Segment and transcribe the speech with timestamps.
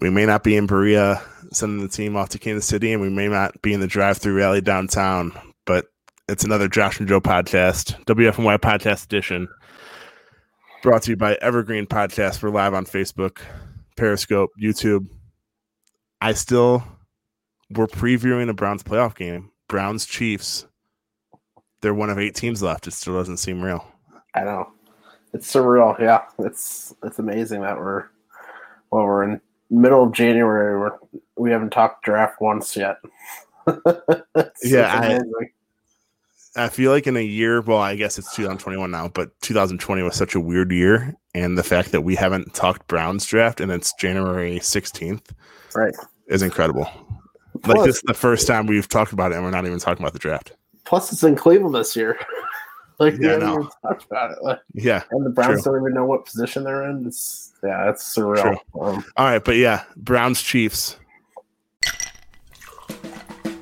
[0.00, 1.20] We may not be in Berea
[1.50, 4.18] sending the team off to Kansas City, and we may not be in the drive
[4.18, 5.32] through rally downtown,
[5.66, 5.86] but
[6.28, 9.48] it's another Josh and Joe podcast, WFNY podcast edition,
[10.84, 12.40] brought to you by Evergreen Podcast.
[12.40, 13.40] We're live on Facebook,
[13.96, 15.08] Periscope, YouTube.
[16.20, 16.84] I still,
[17.70, 20.64] we're previewing a Browns playoff game, Browns Chiefs.
[21.80, 22.86] They're one of eight teams left.
[22.86, 23.84] It still doesn't seem real.
[24.32, 24.70] I know.
[25.32, 25.98] It's surreal.
[25.98, 28.06] Yeah, it's it's amazing that we're
[28.90, 30.78] well, we're in middle of January.
[30.78, 30.98] We're
[31.36, 32.96] we haven't talked draft once yet.
[34.64, 35.20] yeah,
[36.56, 40.02] I, I feel like in a year, well, I guess it's 2021 now, but 2020
[40.02, 43.70] was such a weird year, and the fact that we haven't talked Browns draft and
[43.70, 45.30] it's January 16th,
[45.74, 45.94] right,
[46.26, 46.90] is incredible.
[47.62, 49.78] Plus, like this is the first time we've talked about it, and we're not even
[49.78, 50.52] talking about the draft.
[50.84, 52.18] Plus, it's in Cleveland this year.
[52.98, 54.38] like Yeah, we even talked about it.
[54.42, 55.02] Like, Yeah.
[55.10, 55.72] and the Browns true.
[55.72, 57.06] don't even know what position they're in.
[57.06, 58.56] It's yeah, it's surreal.
[58.80, 60.96] Um, All right, but yeah, Browns Chiefs.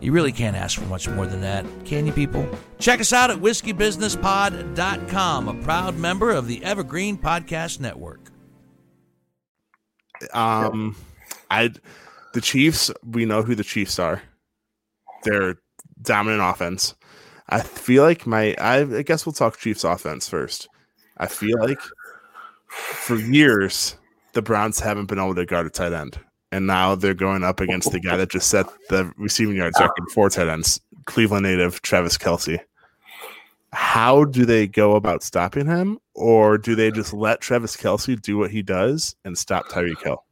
[0.00, 2.48] You really can't ask for much more than that, can you, people?
[2.78, 8.30] Check us out at whiskeybusinesspod.com, a proud member of the Evergreen Podcast Network.
[10.32, 10.96] Um,
[11.50, 11.72] I,
[12.34, 12.90] the Chiefs.
[13.04, 14.22] We know who the Chiefs are.
[15.24, 15.58] They're
[16.00, 16.94] dominant offense.
[17.48, 18.54] I feel like my.
[18.58, 20.68] I, I guess we'll talk Chiefs offense first.
[21.16, 21.80] I feel like
[22.68, 23.96] for years
[24.34, 26.18] the Browns haven't been able to guard a tight end,
[26.52, 30.04] and now they're going up against the guy that just set the receiving yards record
[30.12, 32.60] for tight ends, Cleveland native Travis Kelce.
[33.72, 38.38] How do they go about stopping him, or do they just let Travis Kelce do
[38.38, 40.22] what he does and stop Tyreek Hill?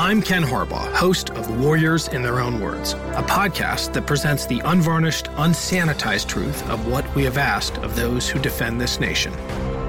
[0.00, 4.60] I'm Ken Harbaugh, host of Warriors in Their Own Words, a podcast that presents the
[4.64, 9.32] unvarnished, unsanitized truth of what we have asked of those who defend this nation.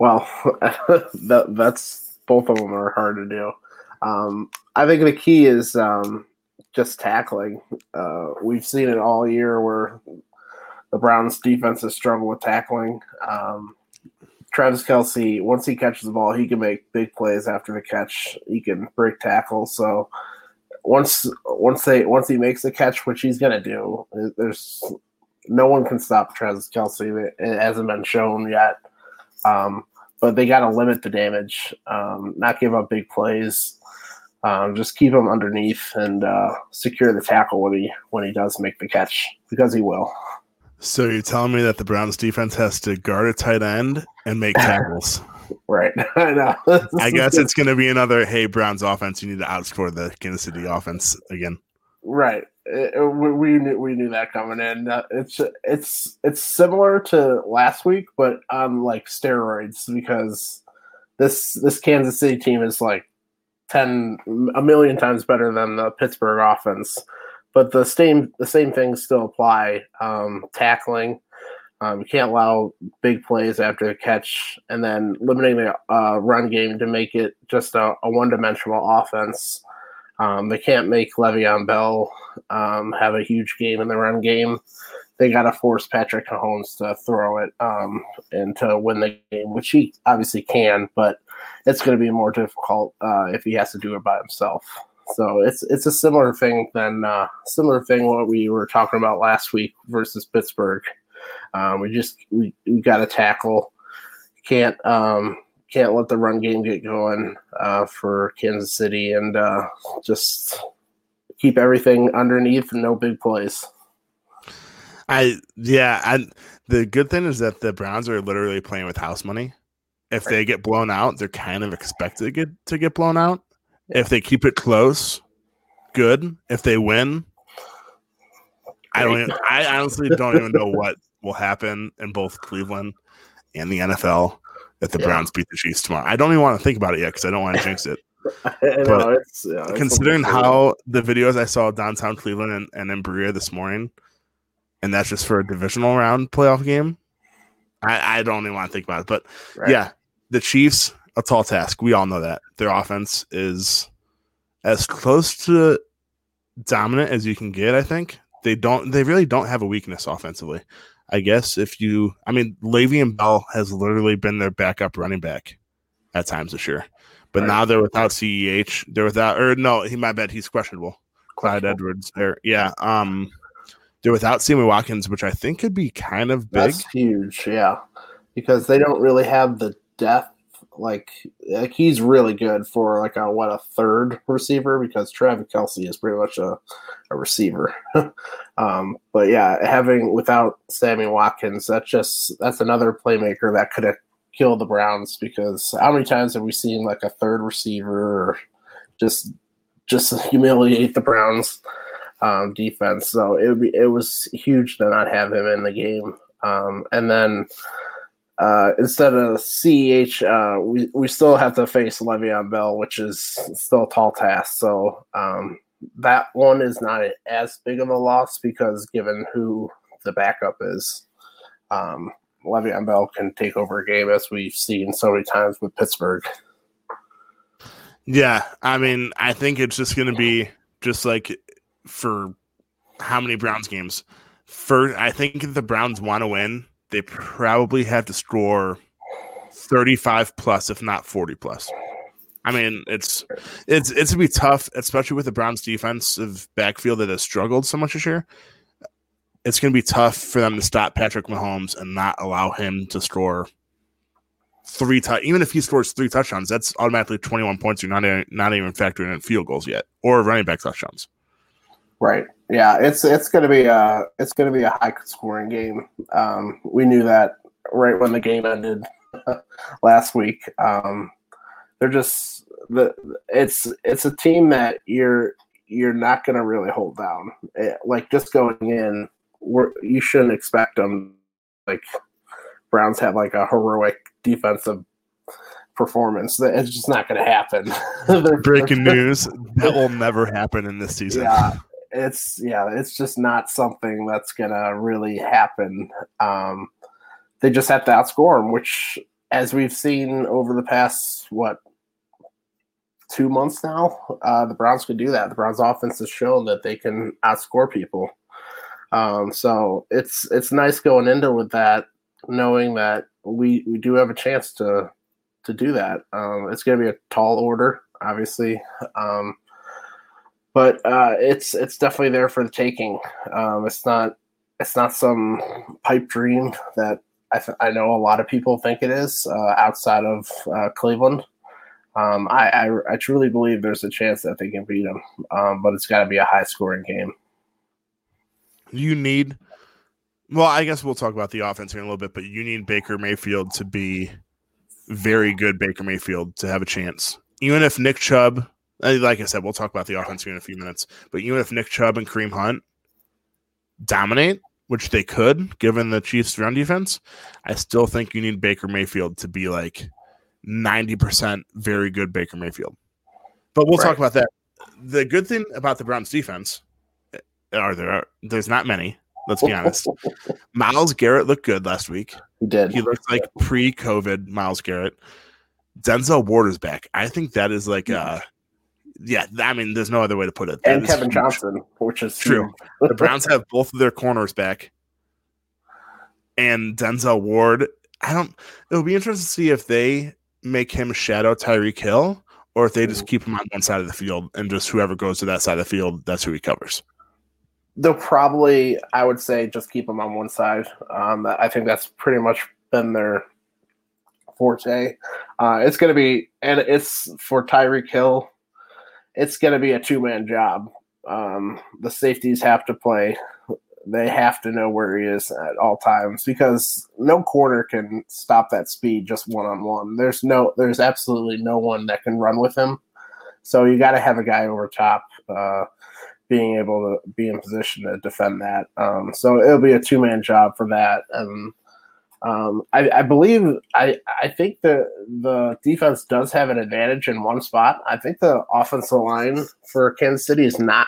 [0.00, 0.26] Well,
[0.60, 3.52] that, that's both of them are hard to do.
[4.02, 6.24] Um, I think the key is um,
[6.74, 7.60] just tackling.
[7.92, 10.00] Uh, we've seen it all year where
[10.90, 13.00] the Browns defense has struggled with tackling.
[13.28, 13.76] Um,
[14.54, 18.38] Travis Kelce, once he catches the ball, he can make big plays after the catch.
[18.48, 19.76] He can break tackles.
[19.76, 20.08] So
[20.82, 24.06] once once they once he makes the catch, which he's gonna do,
[24.38, 24.82] there's
[25.46, 27.32] no one can stop Travis Kelce.
[27.38, 28.76] It hasn't been shown yet.
[29.44, 29.84] Um,
[30.20, 33.76] but they got to limit the damage, um, not give up big plays.
[34.42, 38.58] Um, just keep him underneath and uh, secure the tackle when he when he does
[38.58, 40.10] make the catch because he will.
[40.78, 44.40] So you're telling me that the Browns defense has to guard a tight end and
[44.40, 45.20] make tackles?
[45.68, 45.92] Right.
[46.16, 46.54] I know.
[46.98, 49.22] I guess it's going to be another hey Browns offense.
[49.22, 51.58] You need to outscore the Kansas City offense again.
[52.02, 52.44] right.
[52.72, 54.88] It- we, we knew we knew that coming in.
[54.88, 60.62] Uh, it's it's it's similar to last week, but on like steroids because
[61.18, 63.04] this this Kansas City team is like
[63.68, 64.18] ten
[64.54, 66.98] a million times better than the Pittsburgh offense.
[67.52, 69.82] But the same the same things still apply.
[70.00, 71.20] Um, tackling,
[71.80, 76.48] um, you can't allow big plays after the catch, and then limiting the uh, run
[76.48, 79.62] game to make it just a, a one dimensional offense.
[80.20, 82.12] Um, they can't make Le'Veon Bell
[82.50, 84.58] um, have a huge game in the run game.
[85.18, 89.52] They got to force Patrick Mahomes to throw it um, and to win the game,
[89.52, 91.18] which he obviously can, but
[91.66, 94.64] it's going to be more difficult uh, if he has to do it by himself.
[95.14, 99.18] So it's it's a similar thing than uh, similar thing what we were talking about
[99.18, 100.82] last week versus Pittsburgh.
[101.52, 103.72] Um, we just we, we got to tackle.
[104.46, 105.36] Can't um,
[105.70, 109.66] can't let the run game get going uh, for Kansas City and uh,
[110.04, 110.60] just
[111.40, 113.66] keep everything underneath and no big plays.
[115.08, 116.32] I yeah, and
[116.68, 119.52] the good thing is that the Browns are literally playing with house money.
[120.10, 123.42] If they get blown out, they're kind of expected to get to get blown out.
[123.88, 125.20] If they keep it close,
[125.94, 126.36] good.
[126.48, 127.24] If they win,
[128.94, 129.20] I don't.
[129.20, 132.94] Even, I honestly don't even know what will happen in both Cleveland
[133.54, 134.38] and the NFL
[134.80, 135.06] if the yeah.
[135.06, 136.06] Browns beat the Chiefs tomorrow.
[136.06, 137.86] I don't even want to think about it yet because I don't want to jinx
[137.86, 137.98] it.
[138.42, 143.02] but it's, yeah, it's considering how the videos I saw downtown Cleveland and, and in
[143.02, 143.90] Berea this morning,
[144.82, 146.98] and that's just for a divisional round playoff game,
[147.82, 149.06] I, I don't even want to think about it.
[149.06, 149.26] But
[149.56, 149.70] right.
[149.70, 149.90] yeah,
[150.30, 151.82] the Chiefs, a tall task.
[151.82, 152.42] We all know that.
[152.56, 153.90] Their offense is
[154.64, 155.78] as close to
[156.64, 158.18] dominant as you can get, I think.
[158.42, 160.60] They don't they really don't have a weakness offensively.
[161.10, 165.58] I guess if you, I mean, Le'Veon Bell has literally been their backup running back
[166.14, 166.86] at times this year,
[167.32, 167.46] but right.
[167.46, 168.84] now they're without CEH.
[168.92, 171.00] They're without, or no, he might bet he's questionable.
[171.36, 172.72] Clyde Edwards there, yeah.
[172.78, 173.30] Um,
[174.02, 176.72] they're without Sammy Watkins, which I think could be kind of big.
[176.72, 177.76] That's huge, yeah,
[178.34, 180.34] because they don't really have the depth
[180.80, 181.10] like
[181.50, 185.96] like he's really good for like a what a third receiver because Travis Kelce is
[185.96, 186.58] pretty much a,
[187.10, 187.74] a receiver.
[188.58, 193.84] um, but yeah, having without Sammy Watkins, that's just that's another playmaker that could
[194.36, 198.38] killed the Browns because how many times have we seen like a third receiver
[198.98, 199.32] just
[199.86, 201.60] just humiliate the Browns
[202.22, 203.10] um, defense?
[203.10, 206.14] So it be it was huge to not have him in the game.
[206.42, 207.46] Um, and then
[208.40, 213.38] uh, instead of CEH, uh, we, we still have to face Le'Veon Bell, which is
[213.52, 214.54] still a tall task.
[214.56, 215.58] So um,
[215.98, 219.68] that one is not as big of a loss because given who
[220.04, 221.06] the backup is,
[221.70, 222.10] um,
[222.44, 226.24] Le'Veon Bell can take over a game as we've seen so many times with Pittsburgh.
[228.06, 230.48] Yeah, I mean, I think it's just going to be
[230.80, 231.36] just like
[231.86, 232.34] for
[232.98, 234.04] how many Browns games.
[234.46, 238.78] For I think if the Browns want to win, they probably have to score
[239.52, 241.70] 35 plus, if not 40 plus.
[242.44, 243.24] I mean, it's
[243.66, 247.76] it's it's gonna be tough, especially with the Browns' defensive backfield that has struggled so
[247.76, 248.26] much this year.
[249.44, 253.00] It's gonna be tough for them to stop Patrick Mahomes and not allow him to
[253.00, 253.46] score
[254.66, 257.82] three t- even if he scores three touchdowns, that's automatically 21 points.
[257.82, 261.08] You're not not even factoring in field goals yet or running back touchdowns.
[262.00, 262.24] Right.
[262.48, 265.88] Yeah, it's it's going to be a it's going to be a high scoring game.
[266.12, 267.36] Um, we knew that
[267.72, 268.84] right when the game ended
[269.82, 270.42] last week.
[270.58, 271.10] Um,
[271.78, 272.94] they're just the
[273.28, 275.34] it's it's a team that you're
[275.66, 277.32] you're not going to really hold down.
[277.54, 279.08] It, like just going in,
[279.40, 281.14] we're, you shouldn't expect them
[281.66, 281.82] like
[282.70, 284.84] Browns have like a heroic defensive
[285.76, 286.40] performance.
[286.40, 287.72] It's just not going to happen.
[288.42, 291.22] Breaking news: that will never happen in this season.
[291.22, 291.58] Yeah,
[291.90, 295.88] it's yeah, it's just not something that's gonna really happen.
[296.20, 296.68] Um,
[297.40, 298.98] they just have to outscore them, which,
[299.30, 301.58] as we've seen over the past what
[303.10, 305.30] two months now, uh, the Browns could do that.
[305.30, 308.08] The Browns offense has shown that they can outscore people.
[308.92, 311.86] Um, so it's it's nice going into with that,
[312.28, 314.90] knowing that we we do have a chance to
[315.44, 316.02] to do that.
[316.12, 318.60] Um, it's going to be a tall order, obviously.
[318.96, 319.36] Um,
[320.52, 322.98] but uh, it's it's definitely there for the taking.
[323.32, 324.16] Um, it's not
[324.58, 325.40] it's not some
[325.84, 327.00] pipe dream that
[327.32, 330.68] I, th- I know a lot of people think it is uh, outside of uh,
[330.70, 331.22] Cleveland.
[331.96, 335.62] Um, I, I, I truly believe there's a chance that they can beat them, um,
[335.62, 337.12] but it's got to be a high scoring game.
[338.72, 339.36] You need,
[340.30, 342.44] well, I guess we'll talk about the offense here in a little bit, but you
[342.44, 344.10] need Baker Mayfield to be
[344.88, 345.58] very good.
[345.58, 348.46] Baker Mayfield to have a chance, even if Nick Chubb
[348.82, 350.86] like I said, we'll talk about the offense here in a few minutes.
[351.10, 352.62] But even if Nick Chubb and Kareem Hunt
[353.84, 357.00] dominate, which they could, given the Chiefs' run defense,
[357.44, 359.88] I still think you need Baker Mayfield to be like
[360.46, 362.76] 90% very good Baker Mayfield.
[363.54, 363.86] But we'll Right.
[363.88, 364.28] talk about that.
[364.82, 366.69] The good thing about the Browns defense eh,
[367.52, 368.96] are there there's not many.
[369.28, 369.86] Let's be honest.
[370.54, 372.14] Myles Garrett looked good last week.
[372.40, 372.72] He did.
[372.72, 374.98] He looked like pre-COVID Myles Garrett.
[375.80, 376.88] Denzel Ward is back.
[376.94, 378.20] I think that is like uh
[379.02, 380.62] yeah, I mean there's no other way to put it.
[380.62, 381.14] That and Kevin huge.
[381.14, 382.52] Johnson, which is True.
[382.80, 384.72] The Browns have both of their corners back.
[386.36, 387.66] And Denzel Ward,
[388.00, 388.34] I don't
[388.70, 392.86] it'll be interesting to see if they make him shadow Tyreek Hill or if they
[392.86, 395.42] just keep him on one side of the field and just whoever goes to that
[395.42, 396.82] side of the field, that's who he covers.
[397.76, 400.66] They'll probably, I would say, just keep him on one side.
[400.90, 403.24] Um, I think that's pretty much been their
[404.36, 404.96] forte.
[405.38, 408.30] Uh, it's going to be, and it's for Tyreek Hill.
[409.14, 410.70] It's going to be a two man job.
[411.08, 413.16] Um, the safeties have to play.
[413.86, 418.48] They have to know where he is at all times because no corner can stop
[418.50, 419.96] that speed just one on one.
[419.96, 422.78] There's no, there's absolutely no one that can run with him.
[423.42, 425.06] So you got to have a guy over top.
[425.28, 425.64] Uh,
[426.30, 428.68] being able to be in position to defend that.
[428.78, 431.02] Um, so it'll be a two man job for that.
[431.10, 431.52] And
[432.22, 433.42] um, I, I believe
[433.74, 434.88] I I think the
[435.20, 437.80] the defense does have an advantage in one spot.
[437.88, 440.86] I think the offensive line for Kansas City is not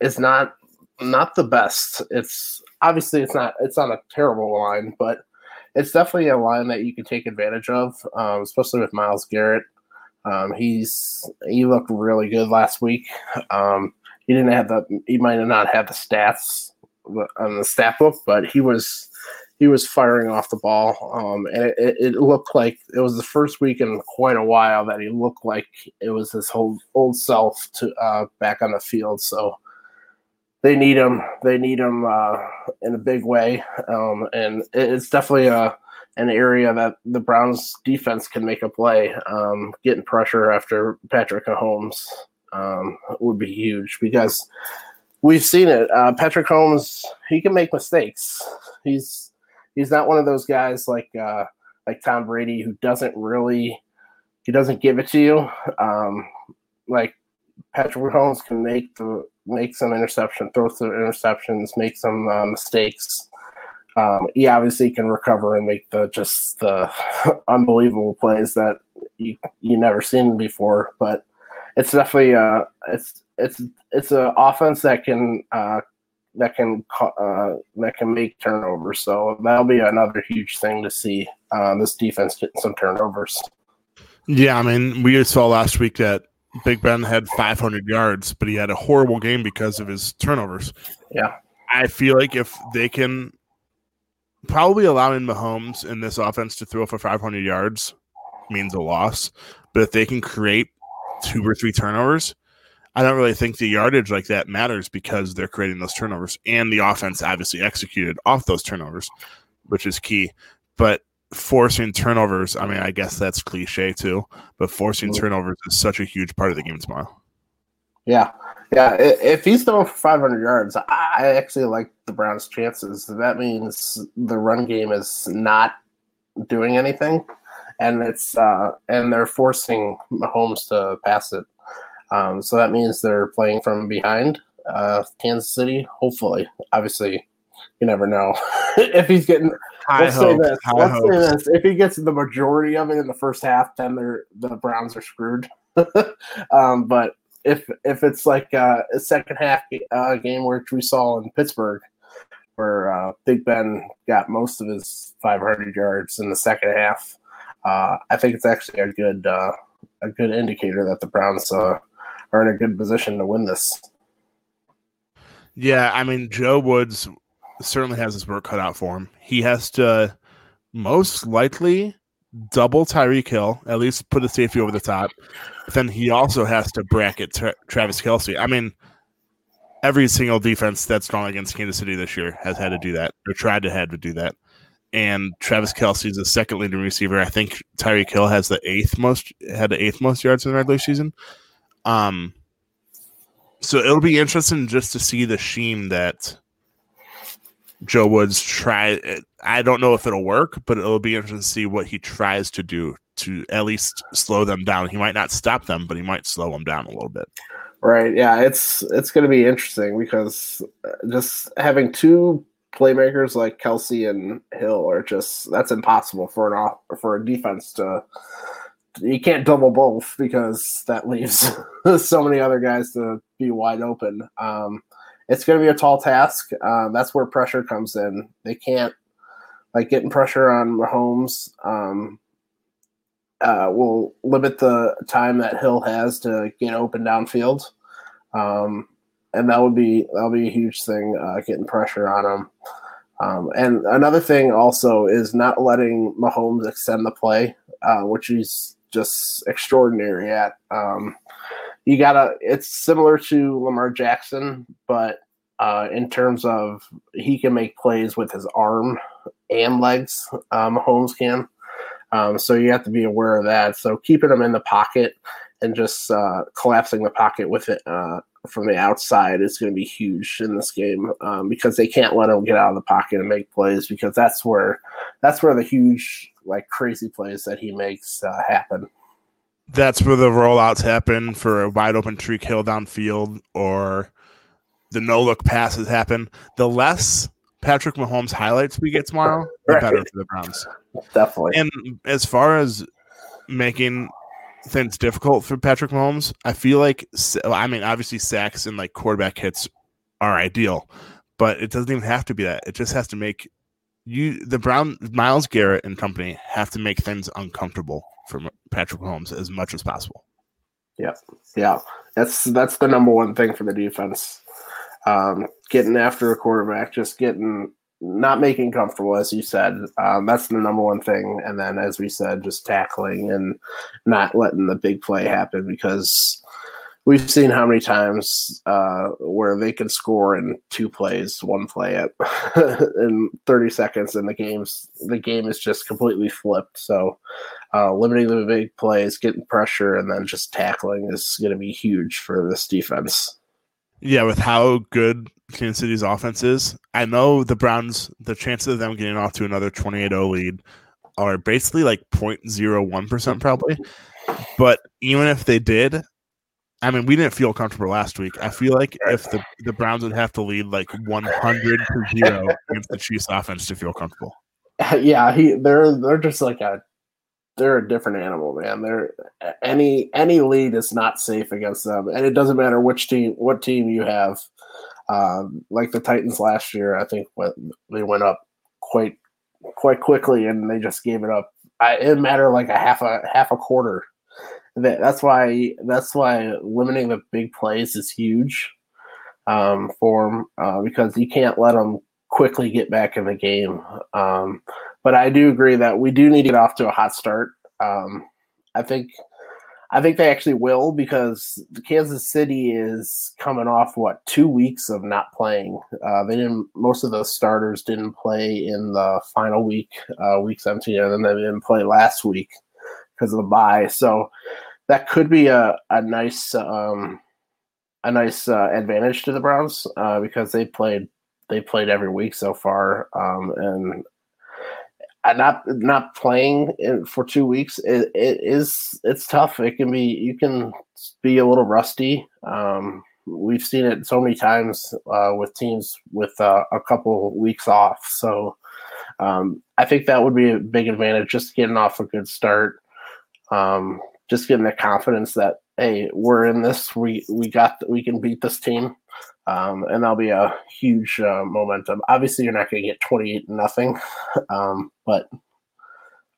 [0.00, 0.54] is not
[1.00, 2.02] not the best.
[2.10, 5.18] It's obviously it's not it's not a terrible line, but
[5.74, 9.64] it's definitely a line that you can take advantage of, um, especially with Myles Garrett.
[10.24, 13.06] Um, he's he looked really good last week.
[13.50, 13.94] Um,
[14.28, 16.70] he didn't have the he might have not had the stats
[17.38, 19.08] on the stat book, but he was
[19.58, 23.24] he was firing off the ball, um, and it, it, looked like it was the
[23.24, 25.66] first week in quite a while that he looked like
[26.00, 29.20] it was his whole old self to uh, back on the field.
[29.20, 29.56] So
[30.62, 31.22] they need him.
[31.42, 32.36] They need him uh,
[32.82, 35.76] in a big way, um, and it, it's definitely a
[36.18, 39.14] an area that the Browns defense can make a play.
[39.26, 42.04] Um, getting pressure after Patrick Mahomes
[42.52, 44.48] um, would be huge because
[45.22, 45.90] we've seen it.
[45.90, 48.42] Uh, Patrick Mahomes, he can make mistakes.
[48.84, 49.32] He's
[49.74, 51.44] he's not one of those guys like uh,
[51.86, 53.80] like Tom Brady who doesn't really
[54.44, 55.48] he doesn't give it to you.
[55.78, 56.26] Um,
[56.88, 57.14] like
[57.74, 63.28] Patrick Mahomes can make the make some interception, throw some interceptions, make some uh, mistakes.
[63.96, 66.90] Um, he obviously can recover and make the just the
[67.48, 68.78] unbelievable plays that
[69.16, 70.90] you you never seen before.
[70.98, 71.24] But
[71.78, 75.80] it's definitely uh it's it's it's an offense that can uh
[76.34, 79.00] that can uh that can make turnovers.
[79.00, 83.40] So that'll be another huge thing to see uh, this defense getting some turnovers.
[84.26, 86.24] Yeah, I mean, we just saw last week that
[86.64, 90.72] Big Ben had 500 yards, but he had a horrible game because of his turnovers.
[91.10, 91.36] Yeah.
[91.72, 93.32] I feel like if they can
[94.46, 97.94] probably allowing Mahomes in this offense to throw for 500 yards
[98.50, 99.30] means a loss,
[99.72, 100.68] but if they can create
[101.22, 102.34] two or three turnovers,
[102.94, 106.72] I don't really think the yardage like that matters because they're creating those turnovers and
[106.72, 109.08] the offense obviously executed off those turnovers,
[109.66, 110.32] which is key.
[110.76, 114.24] But forcing turnovers, I mean, I guess that's cliche too,
[114.58, 115.20] but forcing mm-hmm.
[115.20, 117.14] turnovers is such a huge part of the game tomorrow.
[118.06, 118.32] Yeah,
[118.72, 118.94] yeah.
[118.98, 123.06] If he's throwing for 500 yards, I I actually like the Browns' chances.
[123.06, 125.74] That means the run game is not
[126.46, 127.24] doing anything,
[127.80, 131.44] and it's uh, and they're forcing Mahomes to pass it.
[132.10, 134.40] Um, so that means they're playing from behind.
[134.68, 136.46] Uh, Kansas City, hopefully.
[136.72, 137.26] Obviously,
[137.80, 138.34] you never know
[138.76, 139.52] if he's getting.
[139.86, 140.58] High let's say this.
[140.74, 141.48] Let's say this.
[141.48, 144.96] If he gets the majority of it in the first half, then they're the Browns
[144.96, 145.48] are screwed.
[146.52, 151.18] um, but if if it's like uh, a second half uh, game which we saw
[151.18, 151.80] in Pittsburgh,
[152.56, 157.16] where uh, Big Ben got most of his 500 yards in the second half,
[157.64, 159.52] uh, I think it's actually a good uh,
[160.02, 161.78] a good indicator that the Browns uh,
[162.32, 163.80] are in a good position to win this.
[165.54, 167.08] Yeah, I mean, Joe Woods
[167.60, 169.08] certainly has his work cut out for him.
[169.20, 170.16] He has to
[170.72, 171.96] most likely
[172.52, 175.10] double Tyreek Hill, at least put a safety over the top.
[175.64, 178.38] But then he also has to bracket Tra- Travis Kelce.
[178.38, 178.72] I mean,
[179.82, 183.14] every single defense that's gone against Kansas City this year has had to do that
[183.26, 184.34] or tried to had to do that.
[184.92, 187.20] And Travis Kelce is the second leading receiver.
[187.20, 190.56] I think Tyreek Hill has the eighth most had the eighth most yards in the
[190.56, 191.12] regular season.
[191.84, 192.32] Um,
[193.60, 196.36] so it'll be interesting just to see the scheme that
[197.84, 199.00] Joe Woods try.
[199.42, 202.50] I don't know if it'll work, but it'll be interesting to see what he tries
[202.52, 204.88] to do to at least slow them down.
[204.88, 207.28] He might not stop them, but he might slow them down a little bit.
[207.80, 208.14] Right.
[208.14, 210.62] Yeah, it's it's going to be interesting because
[211.10, 212.44] just having two
[212.78, 217.72] playmakers like Kelce and Hill are just that's impossible for an off for a defense
[217.74, 218.04] to
[219.00, 221.50] you can't double both because that leaves
[221.98, 224.28] so many other guys to be wide open.
[224.38, 224.82] Um,
[225.28, 226.50] it's going to be a tall task.
[226.60, 228.28] Uh, that's where pressure comes in.
[228.44, 228.94] They can't
[229.74, 231.50] like getting pressure on Mahomes.
[231.64, 232.18] Um,
[233.40, 237.62] uh, will limit the time that Hill has to get open downfield,
[238.34, 238.88] um,
[239.34, 241.18] and that would be that'll be a huge thing.
[241.20, 242.50] Uh, getting pressure on him.
[243.20, 248.76] Um, and another thing also is not letting Mahomes extend the play, uh, which he's
[248.92, 250.54] just extraordinary at.
[250.70, 251.16] Um,
[251.84, 252.34] you gotta.
[252.40, 255.20] It's similar to Lamar Jackson, but
[255.58, 256.82] uh, in terms of
[257.14, 258.98] he can make plays with his arm
[259.50, 260.28] and legs.
[260.52, 261.48] Um, Mahomes can.
[262.12, 263.76] Um, so you have to be aware of that.
[263.76, 265.16] So keeping him in the pocket
[265.62, 269.74] and just uh, collapsing the pocket with it uh, from the outside is going to
[269.74, 272.82] be huge in this game um, because they can't let him get out of the
[272.82, 274.80] pocket and make plays because that's where
[275.20, 278.88] that's where the huge like crazy plays that he makes uh, happen.
[279.70, 284.10] That's where the rollouts happen for a wide open Tyreek Hill downfield or
[284.92, 286.30] the no look passes happen.
[286.56, 287.28] The less
[287.60, 289.82] Patrick Mahomes highlights we get tomorrow, the Right.
[289.82, 290.66] better for the Browns.
[291.12, 291.52] Definitely.
[291.56, 291.70] And
[292.04, 292.86] as far as
[293.48, 294.08] making
[294.66, 297.08] things difficult for Patrick Mahomes, I feel like
[297.44, 299.68] I mean obviously sacks and like quarterback hits
[300.20, 300.88] are ideal,
[301.38, 302.64] but it doesn't even have to be that.
[302.66, 303.48] It just has to make
[304.04, 309.32] you the Brown Myles Garrett and company have to make things uncomfortable for Patrick Mahomes
[309.32, 310.24] as much as possible.
[310.98, 311.14] Yeah,
[311.56, 311.78] Yeah.
[312.16, 314.40] that's that's the number one thing for the defense.
[315.06, 319.74] Um, getting after a quarterback, just getting not making comfortable, as you said.
[319.98, 321.40] Um, that's the number one thing.
[321.44, 323.58] And then, as we said, just tackling and
[324.06, 326.42] not letting the big play happen because
[327.08, 331.96] we've seen how many times uh, where they can score in two plays, one play
[331.96, 332.10] at
[332.96, 336.78] in 30 seconds, and the game's the game is just completely flipped.
[336.78, 337.18] So
[337.72, 341.72] uh, limiting the big plays, getting pressure, and then just tackling is going to be
[341.72, 343.37] huge for this defense.
[344.00, 348.78] Yeah, with how good Kansas City's offense is, I know the Browns, the chances of
[348.78, 350.62] them getting off to another 28 0 lead
[351.16, 353.76] are basically like 0.01% probably.
[354.56, 356.02] But even if they did,
[356.80, 358.40] I mean, we didn't feel comfortable last week.
[358.40, 362.46] I feel like if the, the Browns would have to lead like 100 to 0
[362.70, 364.32] against the Chiefs offense to feel comfortable.
[365.00, 366.80] yeah, he they're they're just like a
[367.58, 368.82] they're a different animal, man.
[368.82, 369.14] They're
[369.62, 373.62] any any lead is not safe against them, and it doesn't matter which team what
[373.62, 374.40] team you have.
[375.08, 377.54] Um, like the Titans last year, I think what
[377.90, 378.40] they went up
[378.80, 379.16] quite
[379.76, 381.50] quite quickly, and they just gave it up.
[381.80, 384.04] I, it didn't matter like a half a half a quarter.
[384.76, 388.70] That, that's why that's why limiting the big plays is huge
[389.46, 391.98] um, for them uh, because you can't let them
[392.30, 393.80] quickly get back in the game.
[394.14, 394.62] Um,
[395.08, 397.52] but I do agree that we do need to get off to a hot start.
[397.82, 398.26] Um,
[398.74, 399.10] I think
[399.90, 405.02] I think they actually will because Kansas City is coming off what two weeks of
[405.02, 405.80] not playing.
[406.06, 406.68] Uh, they didn't.
[406.76, 409.88] Most of the starters didn't play in the final week,
[410.22, 412.50] uh, week seventeen, and then they didn't play last week
[413.16, 413.86] because of the bye.
[413.86, 414.28] So
[414.88, 417.18] that could be a a nice um,
[418.04, 421.08] a nice uh, advantage to the Browns uh, because they played
[421.48, 424.04] they played every week so far, um, and
[425.24, 429.58] uh, not not playing in, for two weeks it, it is it's tough.
[429.60, 430.72] It can be you can
[431.22, 432.26] be a little rusty.
[432.46, 437.68] Um, we've seen it so many times uh, with teams with uh, a couple weeks
[437.68, 437.98] off.
[438.06, 438.56] So
[439.20, 441.28] um, I think that would be a big advantage.
[441.28, 442.80] Just getting off a good start,
[443.50, 444.00] um,
[444.30, 446.94] just getting the confidence that hey, we're in this.
[446.94, 448.96] We we got we can beat this team
[449.48, 452.02] um, and that'll be a huge uh, momentum.
[452.08, 453.98] Obviously, you're not going to get 28 nothing,
[454.50, 455.38] um, but a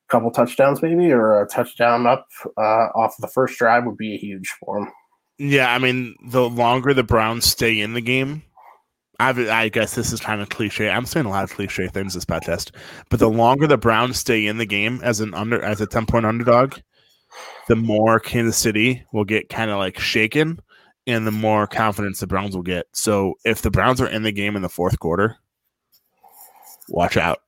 [0.07, 2.27] couple touchdowns maybe or a touchdown up
[2.57, 4.91] uh, off the first drive would be a huge for them.
[5.37, 8.43] Yeah, I mean, the longer the Browns stay in the game,
[9.19, 10.89] I guess this is kind of cliche.
[10.89, 12.71] I'm saying a lot of cliche things this podcast,
[13.09, 16.05] but the longer the Browns stay in the game as an under as a 10
[16.05, 16.75] point underdog,
[17.67, 20.59] the more Kansas City will get kind of like shaken
[21.07, 22.87] and the more confidence the Browns will get.
[22.93, 25.37] So if the Browns are in the game in the fourth quarter,
[26.89, 27.39] watch out.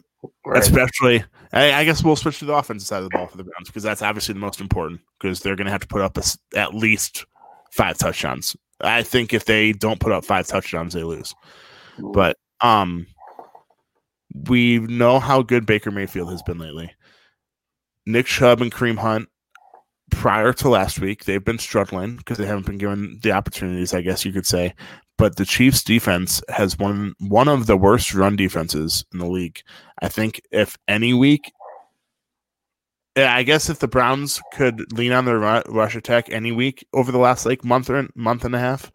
[0.45, 0.61] Right.
[0.61, 3.43] Especially, I, I guess we'll switch to the offensive side of the ball for the
[3.43, 6.17] Browns because that's obviously the most important because they're going to have to put up
[6.17, 6.23] a
[6.57, 7.25] at least
[7.71, 8.55] five touchdowns.
[8.81, 11.33] I think if they don't put up five touchdowns, they lose.
[11.99, 13.07] But um,
[14.47, 16.91] we know how good Baker Mayfield has been lately.
[18.05, 19.29] Nick Chubb and Kareem Hunt
[20.13, 24.01] prior to last week, they've been struggling because they haven't been given the opportunities, I
[24.01, 24.73] guess you could say.
[25.17, 29.61] But the Chiefs defense has one one of the worst run defenses in the league.
[30.01, 31.51] I think if any week
[33.15, 37.19] I guess if the Browns could lean on their rush attack any week over the
[37.19, 38.91] last like month or month and a half,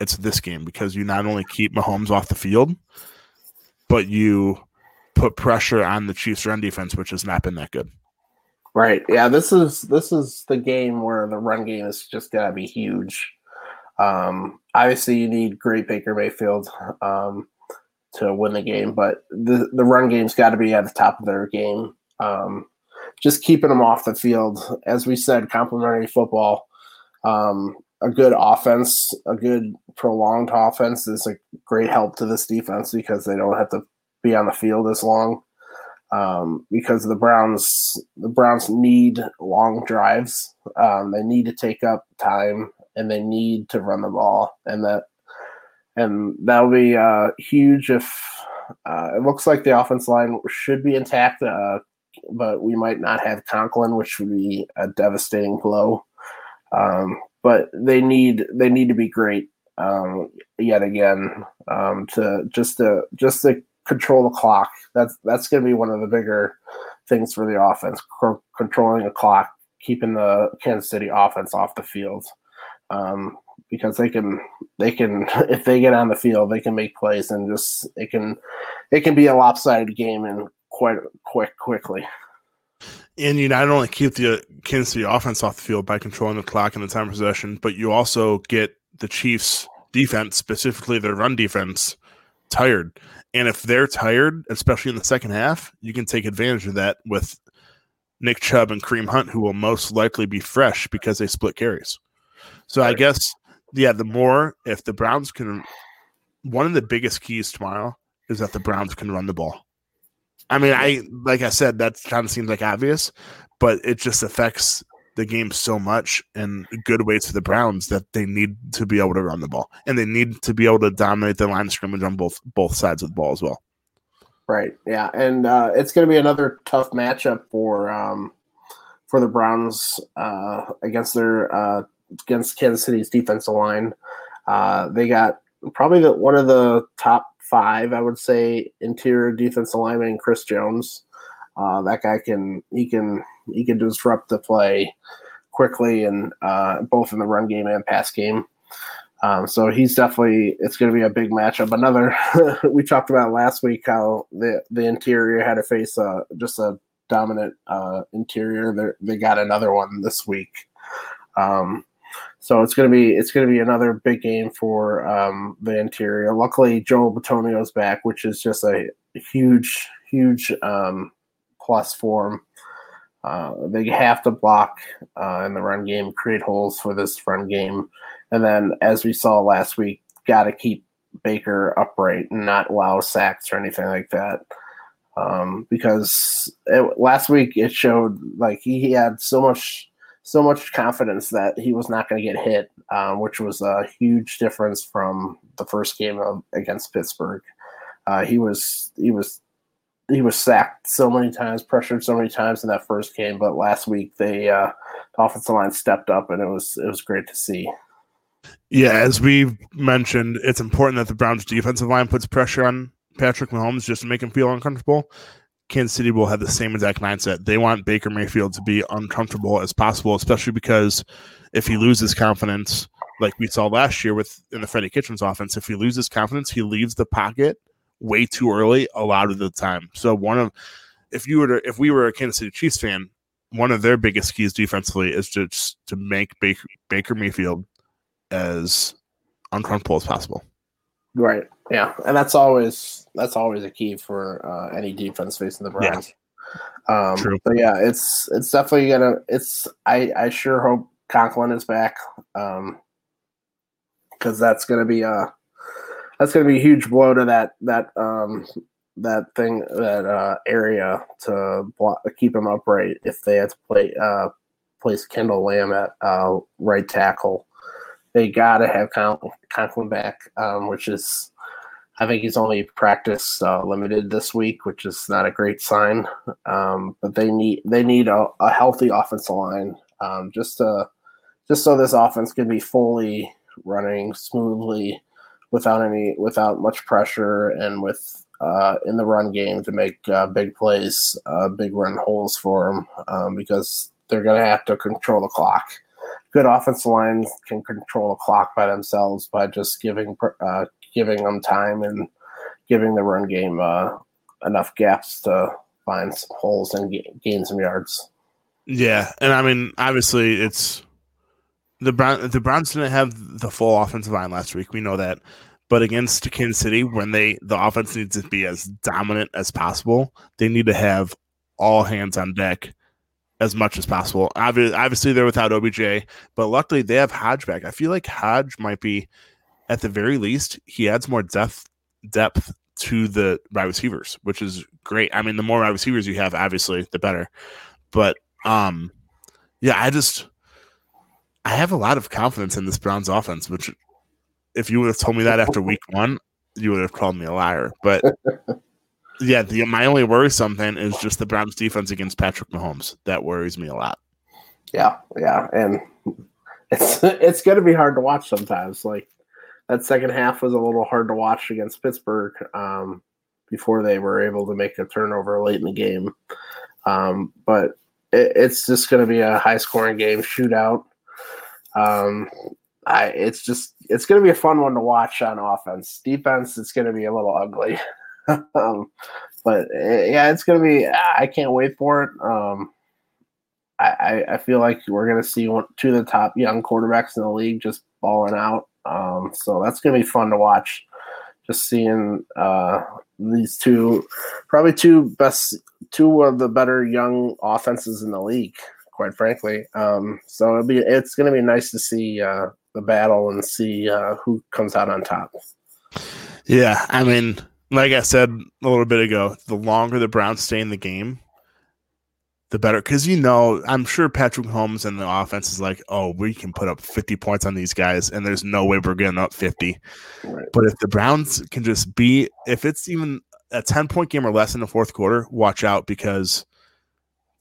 [0.00, 2.74] it's this game because you not only keep Mahomes off the field,
[3.88, 4.58] but you
[5.14, 7.88] put pressure on the Chiefs' run defense, which has not been that good.
[8.74, 9.02] Right.
[9.08, 9.28] Yeah.
[9.28, 13.30] This is this is the game where the run game is just gonna be huge.
[13.98, 16.68] Um, obviously, you need great Baker Mayfield
[17.02, 17.48] um,
[18.14, 21.20] to win the game, but the the run game's got to be at the top
[21.20, 21.94] of their game.
[22.18, 22.66] Um,
[23.22, 26.66] just keeping them off the field, as we said, complementary football.
[27.24, 32.92] Um, a good offense, a good prolonged offense is a great help to this defense
[32.92, 33.82] because they don't have to
[34.22, 35.42] be on the field as long.
[36.12, 40.54] Um, because the Browns, the Browns need long drives.
[40.78, 44.84] Um, they need to take up time and they need to run the ball, and
[44.84, 45.04] that
[45.96, 48.14] and that'll be uh, huge if
[48.86, 51.78] uh, it looks like the offense line should be intact, uh,
[52.30, 56.04] but we might not have Conklin, which would be a devastating blow.
[56.76, 59.48] Um, but they need they need to be great
[59.78, 64.70] um, yet again um, to just to just to control the clock.
[64.94, 66.56] That's that's going to be one of the bigger
[67.08, 68.00] things for the offense,
[68.56, 72.24] controlling the clock, keeping the Kansas City offense off the field.
[72.90, 73.38] Um,
[73.70, 74.38] because they can
[74.78, 78.10] they can if they get on the field they can make plays and just it
[78.10, 78.36] can
[78.92, 82.04] it can be a lopsided game and quite quick quickly
[83.18, 86.42] And you not only keep the Kansas City offense off the field by controlling the
[86.42, 91.36] clock and the time possession, but you also get the Chiefs defense, specifically their run
[91.36, 91.96] defense,
[92.52, 92.98] tired.
[93.34, 96.98] And if they're tired, especially in the second half, you can take advantage of that
[97.06, 97.38] with
[98.20, 101.98] Nick Chubb and Kareem Hunt, who will most likely be fresh because they split carries.
[102.66, 103.18] So I guess,
[103.72, 105.64] yeah, the more if the Browns can,
[106.42, 107.96] one of the biggest keys tomorrow
[108.28, 109.66] is that the Browns can run the ball.
[110.50, 113.10] I mean, I like I said, that kind of seems like obvious,
[113.58, 118.12] but it just affects the game so much in good ways for the Browns that
[118.12, 120.80] they need to be able to run the ball and they need to be able
[120.80, 123.62] to dominate the line of scrimmage on both both sides of the ball as well.
[124.48, 128.32] right yeah and uh, it's going to be another tough matchup for um,
[129.06, 131.82] for the browns uh, against their uh,
[132.22, 133.92] against kansas city's defensive line
[134.46, 135.40] uh, they got
[135.74, 141.04] probably the, one of the top five i would say interior defensive lineman chris jones
[141.56, 143.22] uh, that guy can he can
[143.52, 144.94] he can disrupt the play
[145.50, 148.44] quickly and uh, both in the run game and pass game.
[149.22, 151.72] Um, so he's definitely it's going to be a big matchup.
[151.72, 152.16] Another
[152.70, 156.78] we talked about last week how the the interior had to face uh, just a
[157.08, 158.74] dominant uh, interior.
[158.74, 160.50] They're, they got another one this week.
[161.36, 161.84] Um,
[162.40, 166.34] so it's gonna be it's gonna be another big game for um, the interior.
[166.34, 171.12] Luckily, Joel Bitonio's back, which is just a huge huge um,
[171.60, 172.40] plus for him.
[173.24, 174.78] Uh, they have to block
[175.20, 177.88] uh, in the run game, create holes for this run game,
[178.30, 180.84] and then as we saw last week, got to keep
[181.22, 184.40] Baker upright and not allow sacks or anything like that.
[185.16, 189.90] Um, because it, last week it showed like he had so much
[190.22, 193.84] so much confidence that he was not going to get hit, um, which was a
[193.98, 197.42] huge difference from the first game of, against Pittsburgh.
[198.06, 199.40] Uh, he was he was
[200.10, 203.56] he was sacked so many times, pressured so many times in that first game, but
[203.56, 204.70] last week they uh,
[205.16, 207.70] the offensive line stepped up, and it was it was great to see.
[208.70, 213.50] Yeah, as we mentioned, it's important that the Browns defensive line puts pressure on Patrick
[213.50, 215.10] Mahomes just to make him feel uncomfortable.
[215.68, 217.44] Kansas City will have the same exact mindset.
[217.44, 221.04] They want Baker Mayfield to be uncomfortable as possible, especially because
[221.52, 222.88] if he loses confidence,
[223.20, 226.50] like we saw last year with in the Freddie Kitchens offense, if he loses confidence,
[226.50, 227.58] he leaves the pocket
[228.02, 229.88] way too early a lot of the time.
[229.94, 230.52] So one of
[231.10, 233.08] if you were to if we were a Kansas City Chiefs fan,
[233.50, 235.48] one of their biggest keys defensively is to
[235.86, 237.64] to make Baker, Baker Mayfield
[238.30, 238.94] as
[239.52, 240.44] uncomfortable as possible.
[241.14, 241.44] Right.
[241.70, 246.12] Yeah, and that's always that's always a key for uh, any defense facing the Browns.
[246.88, 247.38] Um, True.
[247.44, 249.14] But yeah, it's it's definitely gonna.
[249.28, 251.96] It's I I sure hope Conklin is back
[252.34, 252.80] um,
[254.12, 255.32] because that's gonna be a
[256.22, 258.46] that's gonna be a huge blow to that that um
[258.96, 263.92] that thing that uh, area to block, keep him upright if they had to play
[264.00, 264.28] uh
[264.80, 267.46] place Kendall Lamm at uh, right tackle.
[268.12, 271.32] They gotta have Con- Conklin back, um, which is
[271.98, 276.06] I think he's only practice uh, limited this week, which is not a great sign.
[276.46, 280.88] Um, but they need they need a, a healthy offensive line um, just to
[281.48, 283.32] just so this offense can be fully
[283.64, 285.02] running smoothly
[285.52, 290.26] without any without much pressure and with uh, in the run game to make uh,
[290.26, 294.76] big plays, uh, big run holes for them um, because they're going to have to
[294.76, 295.64] control the clock.
[296.32, 301.40] Good offensive lines can control the clock by themselves by just giving uh, giving them
[301.40, 302.08] time and
[302.68, 303.90] giving the run game uh,
[304.44, 305.48] enough gaps to
[305.84, 308.10] find some holes and gain some yards.
[308.66, 310.82] Yeah, and I mean, obviously, it's
[311.82, 312.30] the Brown.
[312.30, 314.72] The Browns didn't have the full offensive line last week.
[314.72, 315.18] We know that,
[315.68, 320.14] but against Kansas City, when they the offense needs to be as dominant as possible,
[320.38, 321.14] they need to have
[321.58, 322.72] all hands on deck
[323.40, 324.30] as much as possible.
[324.36, 327.64] Obviously, obviously they're without OBJ, but luckily they have Hodge back.
[327.64, 329.08] I feel like Hodge might be,
[329.68, 331.66] at the very least, he adds more depth
[332.10, 335.10] depth to the wide receivers, which is great.
[335.14, 337.28] I mean, the more wide receivers you have, obviously, the better.
[337.90, 338.92] But um,
[339.60, 340.28] yeah, I just
[341.44, 343.70] I have a lot of confidence in this Browns offense, which
[344.54, 346.18] if you would have told me that after week one,
[346.54, 347.72] you would have called me a liar.
[347.82, 348.02] But
[349.20, 352.96] yeah, the, my only worry something is just the Browns defense against Patrick Mahomes.
[353.04, 353.98] That worries me a lot.
[354.72, 355.80] Yeah, yeah, and
[356.70, 358.84] it's it's going to be hard to watch sometimes.
[358.84, 359.08] Like
[359.68, 363.02] that second half was a little hard to watch against Pittsburgh um,
[363.50, 366.10] before they were able to make a turnover late in the game.
[366.86, 367.72] Um, but
[368.12, 370.84] it, it's just going to be a high scoring game, shootout.
[371.76, 372.28] Um,
[372.86, 376.00] I it's just it's going to be a fun one to watch on offense.
[376.04, 377.78] Defense, it's going to be a little ugly.
[378.28, 378.90] um,
[379.44, 380.86] but eh, yeah, it's going to be.
[380.86, 382.10] I can't wait for it.
[382.22, 382.70] Um,
[383.78, 387.16] I, I feel like we're going to see one, two of the top young quarterbacks
[387.16, 388.68] in the league just balling out.
[388.84, 390.84] Um, so that's going to be fun to watch.
[391.46, 392.82] Just seeing uh,
[393.18, 394.06] these two,
[394.48, 395.56] probably two best,
[395.90, 398.54] two of the better young offenses in the league
[399.02, 399.66] quite frankly.
[399.74, 403.44] Um, so it'll be it's going to be nice to see uh, the battle and
[403.44, 405.32] see uh, who comes out on top.
[406.46, 407.38] Yeah, I mean,
[407.72, 411.18] like I said a little bit ago, the longer the Browns stay in the game,
[412.50, 412.80] the better.
[412.80, 416.52] Because you know, I'm sure Patrick Mahomes and the offense is like, oh, we can
[416.52, 419.78] put up 50 points on these guys, and there's no way we're getting up 50.
[420.22, 420.46] Right.
[420.52, 424.32] But if the Browns can just be, if it's even a 10 point game or
[424.32, 426.46] less in the fourth quarter, watch out because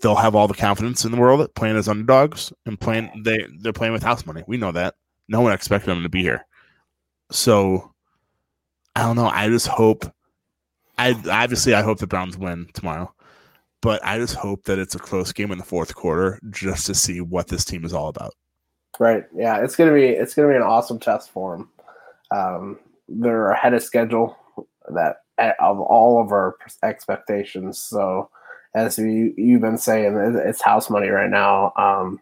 [0.02, 3.74] they'll have all the confidence in the world playing as underdogs and playing they they're
[3.74, 4.44] playing with house money.
[4.48, 4.96] We know that.
[5.28, 6.46] No one expected them to be here.
[7.32, 7.94] So
[8.96, 9.28] I don't know.
[9.28, 10.06] I just hope
[10.98, 13.14] I obviously I hope the Browns win tomorrow.
[13.82, 16.94] But I just hope that it's a close game in the fourth quarter just to
[16.94, 18.36] see what this team is all about.
[19.00, 19.24] Right.
[19.36, 21.70] Yeah, it's gonna be it's gonna be an awesome test for them.
[22.30, 24.38] Um, they're ahead of schedule
[24.94, 25.18] that
[25.60, 27.80] of all of our expectations.
[27.80, 28.30] So
[28.73, 31.73] as you, you've been saying, it's house money right now.
[31.75, 32.19] Um,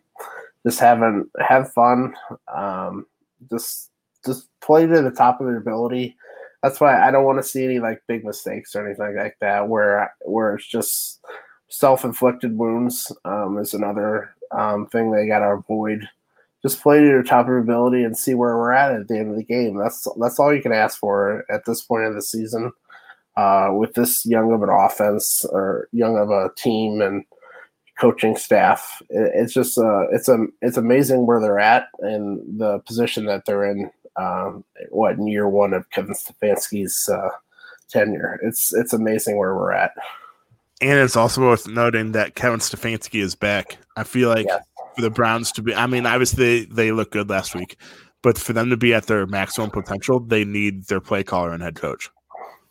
[0.65, 2.15] just having have fun.
[2.53, 3.05] Um,
[3.49, 3.91] just
[4.25, 6.17] just play to the top of their ability.
[6.61, 9.67] That's why I don't want to see any like big mistakes or anything like that.
[9.67, 11.23] Where where it's just
[11.69, 16.07] self inflicted wounds um, is another um, thing they got to avoid.
[16.61, 19.17] Just play to your top of your ability and see where we're at at the
[19.17, 19.77] end of the game.
[19.77, 22.73] That's that's all you can ask for at this point of the season
[23.39, 27.23] uh, with this young of an offense or young of a team and
[27.97, 29.01] coaching staff.
[29.09, 33.63] it's just uh, it's a it's amazing where they're at and the position that they're
[33.63, 33.89] in.
[34.17, 37.29] Um, what in year one of Kevin Stefanski's uh,
[37.87, 38.41] tenure?
[38.43, 39.93] It's it's amazing where we're at.
[40.81, 43.77] And it's also worth noting that Kevin Stefanski is back.
[43.95, 44.59] I feel like yeah.
[44.95, 47.77] for the Browns to be, I mean, obviously they, they look good last week,
[48.21, 51.61] but for them to be at their maximum potential, they need their play caller and
[51.61, 52.09] head coach.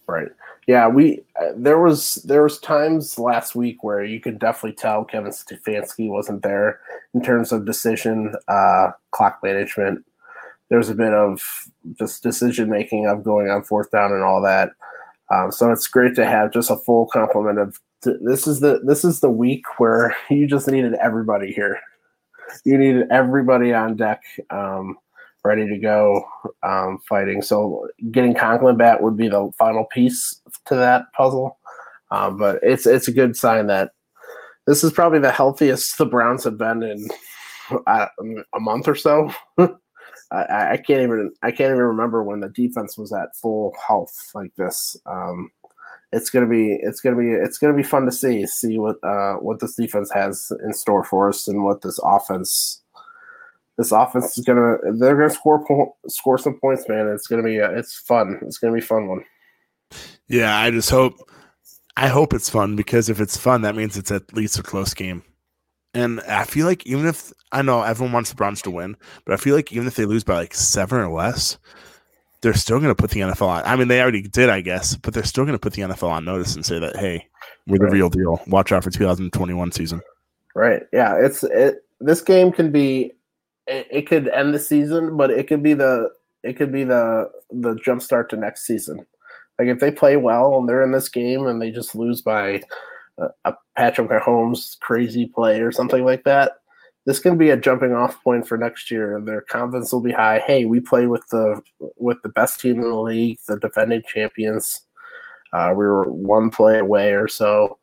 [0.06, 0.28] Right.
[0.68, 5.02] Yeah, we uh, there was there was times last week where you could definitely tell
[5.02, 6.80] Kevin Stefanski wasn't there
[7.14, 10.04] in terms of decision, uh, clock management.
[10.68, 11.42] There was a bit of
[11.98, 14.72] just decision making of going on fourth down and all that.
[15.30, 17.80] Um, so it's great to have just a full complement of.
[18.02, 21.80] This is the this is the week where you just needed everybody here.
[22.64, 24.22] You needed everybody on deck.
[24.50, 24.98] Um,
[25.44, 26.24] ready to go
[26.62, 27.42] um, fighting.
[27.42, 31.58] So getting Conklin back would be the final piece to that puzzle.
[32.10, 33.92] Um, but it's it's a good sign that
[34.66, 37.08] this is probably the healthiest the Browns have been in
[37.86, 38.06] uh,
[38.54, 39.32] a month or so.
[40.30, 44.14] I, I, can't even I can't even remember when the defense was at full health
[44.34, 44.96] like this.
[45.06, 45.50] Um,
[46.12, 49.34] it's gonna be it's gonna be it's gonna be fun to see see what uh,
[49.34, 52.82] what this defense has in store for us and what this offense
[53.78, 57.08] this offense is gonna they're gonna score po- score some points, man.
[57.08, 58.38] It's gonna be uh, it's fun.
[58.42, 59.24] It's gonna be fun one.
[60.26, 61.14] Yeah, I just hope
[61.96, 64.92] I hope it's fun because if it's fun, that means it's at least a close
[64.94, 65.22] game.
[65.94, 69.32] And I feel like even if I know everyone wants the Browns to win, but
[69.32, 71.58] I feel like even if they lose by like seven or less,
[72.40, 73.62] they're still going to put the NFL on.
[73.64, 76.10] I mean, they already did, I guess, but they're still going to put the NFL
[76.10, 77.26] on notice and say that, hey,
[77.66, 78.40] we're the real deal.
[78.46, 80.00] Watch out for 2021 season.
[80.54, 80.82] Right.
[80.92, 81.16] Yeah.
[81.16, 81.78] It's it.
[82.00, 83.12] This game can be.
[83.68, 86.10] It, could end the season, but it could be the.
[86.42, 89.04] It could be the the jump start to next season.
[89.58, 92.62] Like if they play well and they're in this game and they just lose by
[93.18, 96.52] a, a Patrick Mahomes crazy play or something like that,
[97.06, 99.20] this can be a jumping off point for next year.
[99.20, 100.38] Their confidence will be high.
[100.38, 101.60] Hey, we play with the
[101.96, 104.82] with the best team in the league, the defending champions.
[105.52, 107.78] Uh, we were one play away or so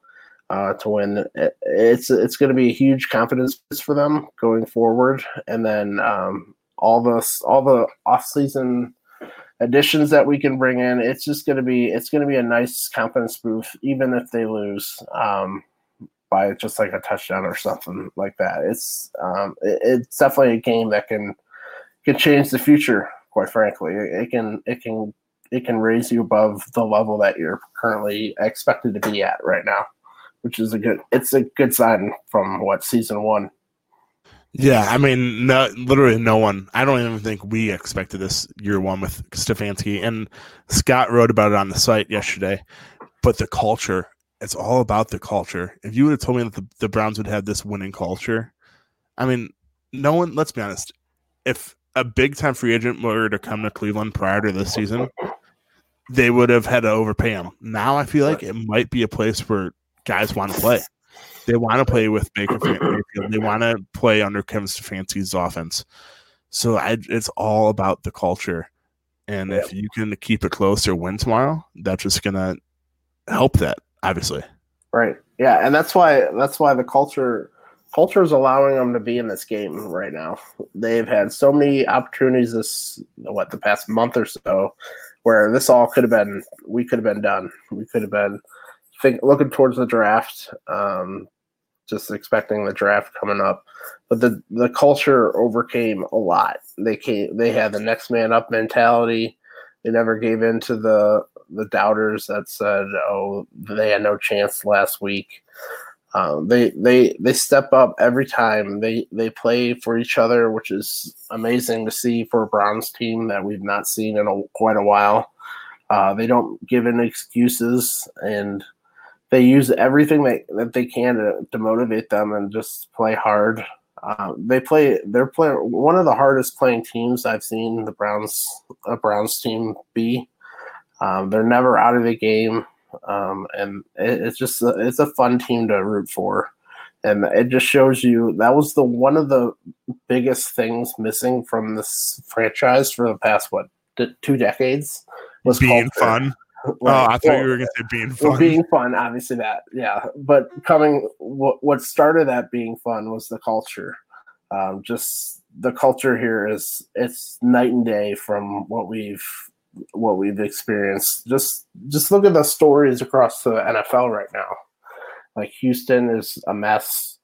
[0.49, 1.25] uh, to win.
[1.63, 5.99] It's it's going to be a huge confidence boost for them going forward, and then
[5.99, 8.93] um, all the all the off season
[9.59, 10.99] additions that we can bring in.
[10.99, 14.29] It's just going to be it's going to be a nice confidence boost, even if
[14.31, 15.63] they lose um,
[16.29, 18.59] by just like a touchdown or something like that.
[18.63, 21.35] It's um, it- it's definitely a game that can
[22.03, 23.09] can change the future.
[23.31, 25.13] Quite frankly, it, it can it can
[25.51, 29.63] it can raise you above the level that you're currently expected to be at right
[29.65, 29.85] now
[30.45, 33.49] which is a good it's a good sign from what season one
[34.53, 36.69] Yeah, I mean, no, literally no one.
[36.73, 40.01] I don't even think we expected this year one with Stefanski.
[40.01, 40.29] And
[40.69, 42.63] Scott wrote about it on the site yesterday.
[43.21, 44.07] But the culture,
[44.39, 45.77] it's all about the culture.
[45.83, 48.53] If you would have told me that the, the Browns would have this winning culture,
[49.17, 49.49] I mean,
[49.91, 50.93] no one, let's be honest,
[51.43, 55.09] if a big time free agent were to come to Cleveland prior to this season,
[56.11, 57.49] they would have had to overpay him.
[57.59, 59.73] Now I feel like it might be a place where
[60.05, 60.81] guys want to play.
[61.45, 63.31] They want to play with Baker Mayfield.
[63.31, 65.85] They want to play under Kevin Stefanski's offense.
[66.49, 68.69] So I, it's all about the culture.
[69.27, 72.55] And if you can keep it close or win tomorrow, that's just gonna
[73.27, 74.43] help that, obviously.
[74.93, 77.51] right yeah and that's why that's why the culture
[77.93, 80.37] culture is allowing them to be in this game right now
[80.73, 84.73] they've had so many opportunities this what the past month or so
[85.23, 88.39] where this all could have been we could have been done we could have been
[89.01, 91.27] think, looking towards the draft um
[91.87, 93.65] just expecting the draft coming up.
[94.09, 96.57] But the the culture overcame a lot.
[96.77, 99.37] They came they had the next man up mentality.
[99.83, 104.65] They never gave in to the the doubters that said oh they had no chance
[104.65, 105.43] last week.
[106.13, 108.79] Um, they they they step up every time.
[108.79, 113.27] They they play for each other which is amazing to see for a Browns team
[113.27, 115.31] that we've not seen in a, quite a while.
[115.91, 118.63] Uh, they don't give in excuses and
[119.31, 123.65] they use everything that, that they can to, to motivate them and just play hard.
[124.03, 124.99] Uh, they play.
[125.05, 128.45] They're playing one of the hardest playing teams I've seen the Browns
[128.85, 130.29] a Browns team be.
[131.01, 132.65] Um, they're never out of the game,
[133.07, 136.51] um, and it, it's just a, it's a fun team to root for.
[137.03, 139.53] And it just shows you that was the one of the
[140.07, 145.05] biggest things missing from this franchise for the past what d- two decades
[145.43, 145.99] was being culture.
[145.99, 146.35] fun.
[146.81, 148.39] Oh, I thought you were gonna say being fun.
[148.39, 150.05] being fun, obviously that, yeah.
[150.15, 153.95] But coming, what what started that being fun was the culture.
[154.51, 159.23] Um, just the culture here is it's night and day from what we've
[159.93, 161.25] what we've experienced.
[161.27, 164.47] Just just look at the stories across the NFL right now.
[165.35, 167.19] Like Houston is a mess.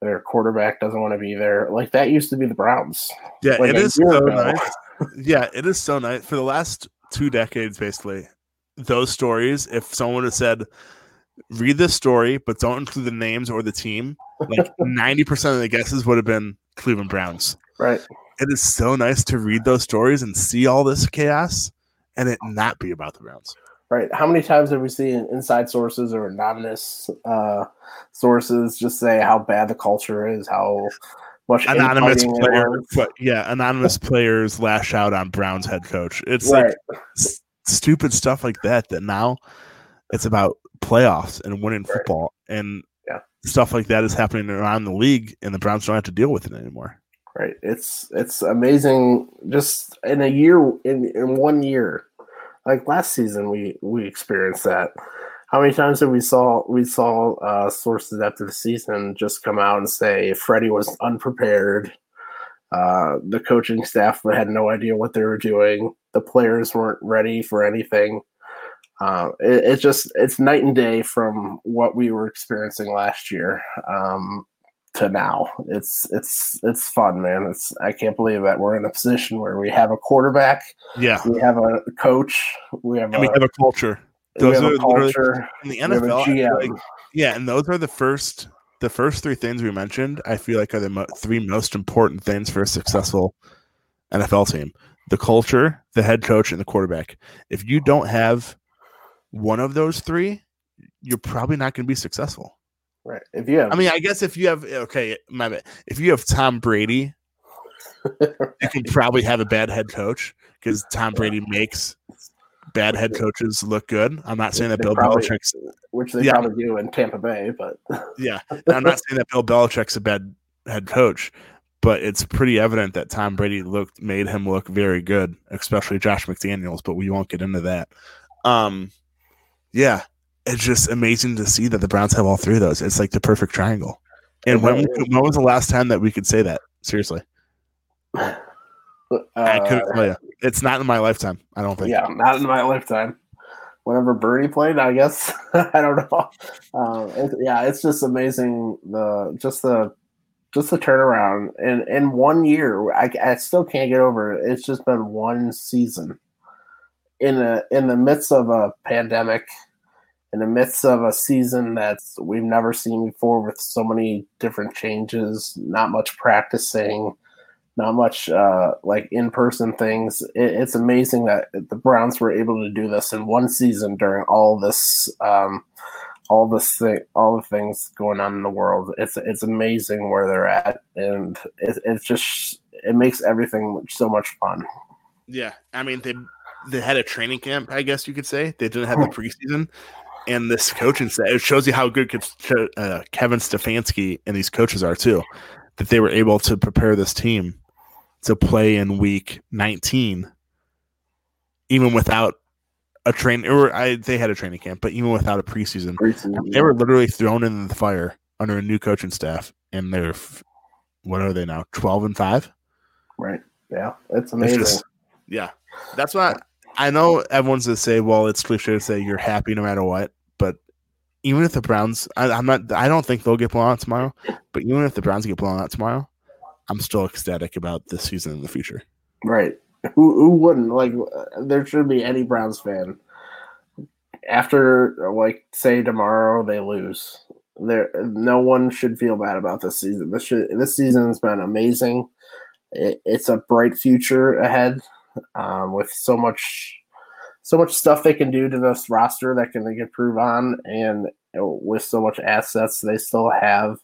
[0.00, 1.68] Their quarterback doesn't want to be there.
[1.70, 3.08] Like that used to be the Browns.
[3.42, 4.26] yeah, like it is so ago.
[4.26, 4.70] nice.
[5.16, 6.24] Yeah, it is so nice.
[6.24, 8.28] For the last two decades, basically,
[8.76, 10.64] those stories, if someone had said,
[11.50, 15.68] read this story, but don't include the names or the team, like 90% of the
[15.68, 17.56] guesses would have been Cleveland Browns.
[17.78, 18.00] Right.
[18.40, 21.70] It is so nice to read those stories and see all this chaos
[22.16, 23.54] and it not be about the Browns.
[23.90, 24.08] Right.
[24.14, 27.66] How many times have we seen inside sources or anonymous uh,
[28.12, 30.88] sources just say how bad the culture is, how
[31.48, 36.22] much Anonymous infighting there player, but yeah, anonymous players lash out on Browns head coach.
[36.26, 36.74] It's Right.
[36.88, 36.96] like
[37.66, 38.88] stupid stuff like that.
[38.88, 39.36] That now
[40.12, 41.92] it's about playoffs and winning Right.
[41.98, 43.20] football, and Yeah.
[43.44, 46.30] stuff like that is happening around the league, and the Browns don't have to deal
[46.32, 46.98] with it anymore.
[47.38, 47.54] Right.
[47.62, 49.28] It's it's amazing.
[49.48, 52.04] Just in a year, in in one year,
[52.66, 54.90] like last season, we we experienced that.
[55.50, 59.58] How many times did we saw we saw uh, sources after the season just come
[59.58, 61.92] out and say Freddie was unprepared.
[62.72, 65.92] Uh, the coaching staff had no idea what they were doing.
[66.14, 68.20] The players weren't ready for anything.
[69.00, 73.62] Uh, it, it's just it's night and day from what we were experiencing last year.
[73.88, 74.46] Um,
[74.94, 75.50] to now.
[75.68, 77.46] It's it's it's fun, man.
[77.50, 80.62] It's I can't believe that we're in a position where we have a quarterback,
[80.98, 84.00] Yeah, we have a coach, we have and we a, have a culture
[84.40, 86.60] we have are a culture, in the we NFL.
[86.60, 86.82] Like-
[87.14, 88.48] yeah, and those are the first
[88.82, 90.20] the first three things we mentioned.
[90.26, 93.34] I feel like are the mo- three most important things for a successful
[94.12, 94.72] NFL team.
[95.08, 97.18] the culture, the head coach, and the quarterback.
[97.50, 98.56] If you don't have
[99.30, 100.42] one of those three,
[101.00, 102.58] you're probably not going to be successful.
[103.04, 103.22] Right.
[103.32, 105.64] If you have, I mean, I guess if you have okay, my bad.
[105.86, 107.14] If you have Tom Brady,
[108.20, 111.96] you can probably have a bad head coach because Tom Brady makes
[112.74, 114.20] bad head coaches look good.
[114.24, 115.54] I'm not saying that Bill probably- Belichick's
[115.90, 116.32] which they yeah.
[116.32, 117.78] probably do in Tampa Bay, but
[118.18, 118.40] yeah.
[118.50, 120.34] I'm not saying that Bill Belichick's a bad
[120.66, 121.32] head coach,
[121.80, 126.26] but it's pretty evident that Tom Brady looked made him look very good, especially Josh
[126.26, 126.82] McDaniels.
[126.82, 127.88] But we won't get into that.
[128.44, 128.90] Um,
[129.72, 130.02] yeah,
[130.46, 132.82] it's just amazing to see that the Browns have all three of those.
[132.82, 134.00] It's like the perfect triangle.
[134.46, 136.60] And when when was the last time that we could say that?
[136.82, 137.22] Seriously,
[139.36, 140.16] I uh, couldn't tell you.
[140.40, 141.40] It's not in my lifetime.
[141.56, 141.90] I don't think.
[141.90, 143.16] yeah, not in my lifetime.
[143.84, 146.30] Whenever Bernie played, I guess I don't know.
[146.74, 149.92] Um, it, yeah, it's just amazing the just the
[150.54, 152.92] just the turnaround in in one year.
[152.92, 154.50] I, I still can't get over it.
[154.50, 156.18] It's just been one season
[157.22, 159.48] in a in the midst of a pandemic,
[160.32, 164.74] in the midst of a season that's we've never seen before with so many different
[164.74, 167.14] changes, not much practicing
[167.76, 170.22] not much uh, like in-person things.
[170.34, 174.24] It, it's amazing that the Browns were able to do this in one season during
[174.24, 175.64] all this, um,
[176.28, 178.94] all this thing, all the things going on in the world.
[178.98, 184.36] It's it's amazing where they're at, and it, it's just it makes everything so much
[184.38, 184.64] fun.
[185.26, 186.14] Yeah, I mean they
[186.68, 188.54] they had a training camp, I guess you could say.
[188.58, 189.68] They didn't have the preseason,
[190.28, 192.14] and this coaching staff it shows you how good
[192.76, 195.22] uh, Kevin Stefanski and these coaches are too.
[195.76, 197.58] That they were able to prepare this team
[198.22, 200.30] to play in week 19,
[201.68, 202.34] even without
[203.06, 203.46] a train.
[203.46, 206.74] Or I, they had a training camp, but even without a preseason, Preseason, they were
[206.74, 210.14] literally thrown in the fire under a new coaching staff, and they're
[211.04, 211.64] what are they now?
[211.72, 212.52] 12 and five.
[213.18, 213.40] right.
[213.70, 214.58] Yeah, it's It's amazing.
[214.58, 214.84] just,
[215.28, 215.50] yeah,
[215.96, 216.36] that's why
[216.76, 220.12] I know everyone's gonna say, well, it's cliche to say you're happy no matter what,
[220.38, 220.56] but
[221.22, 224.14] even if the Browns, I, I'm not, I don't think they'll get blown out tomorrow,
[224.52, 226.06] but even if the Browns get blown out tomorrow,
[226.72, 228.82] I'm still ecstatic about this season in the future.
[229.26, 229.58] Right.
[229.94, 230.94] Who who wouldn't like?
[231.42, 232.98] There should be any Browns fan
[234.26, 237.18] after like say tomorrow they lose.
[237.60, 240.10] There, no one should feel bad about this season.
[240.10, 242.08] This should this season's been amazing.
[242.72, 244.80] It, it's a bright future ahead
[245.34, 246.74] um, with so much
[247.42, 250.58] so much stuff they can do to this roster that can they can improve on,
[250.64, 253.76] and with so much assets they still have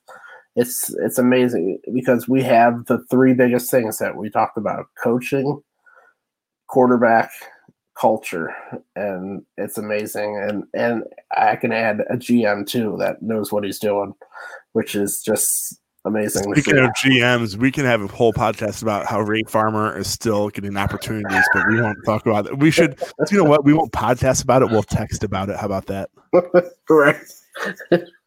[0.59, 5.63] it's it's amazing because we have the three biggest things that we talked about coaching
[6.67, 7.31] quarterback
[7.99, 8.53] culture
[8.97, 11.05] and it's amazing and and
[11.37, 14.13] i can add a gm too that knows what he's doing
[14.73, 16.85] which is just amazing to Speaking see.
[16.85, 20.77] of GMs, we can have a whole podcast about how Ray Farmer is still getting
[20.77, 22.59] opportunities, but we won't talk about it.
[22.59, 22.99] We should,
[23.31, 23.65] you know what?
[23.65, 24.71] We won't podcast about it.
[24.71, 25.57] We'll text about it.
[25.57, 26.09] How about that?
[26.89, 27.17] right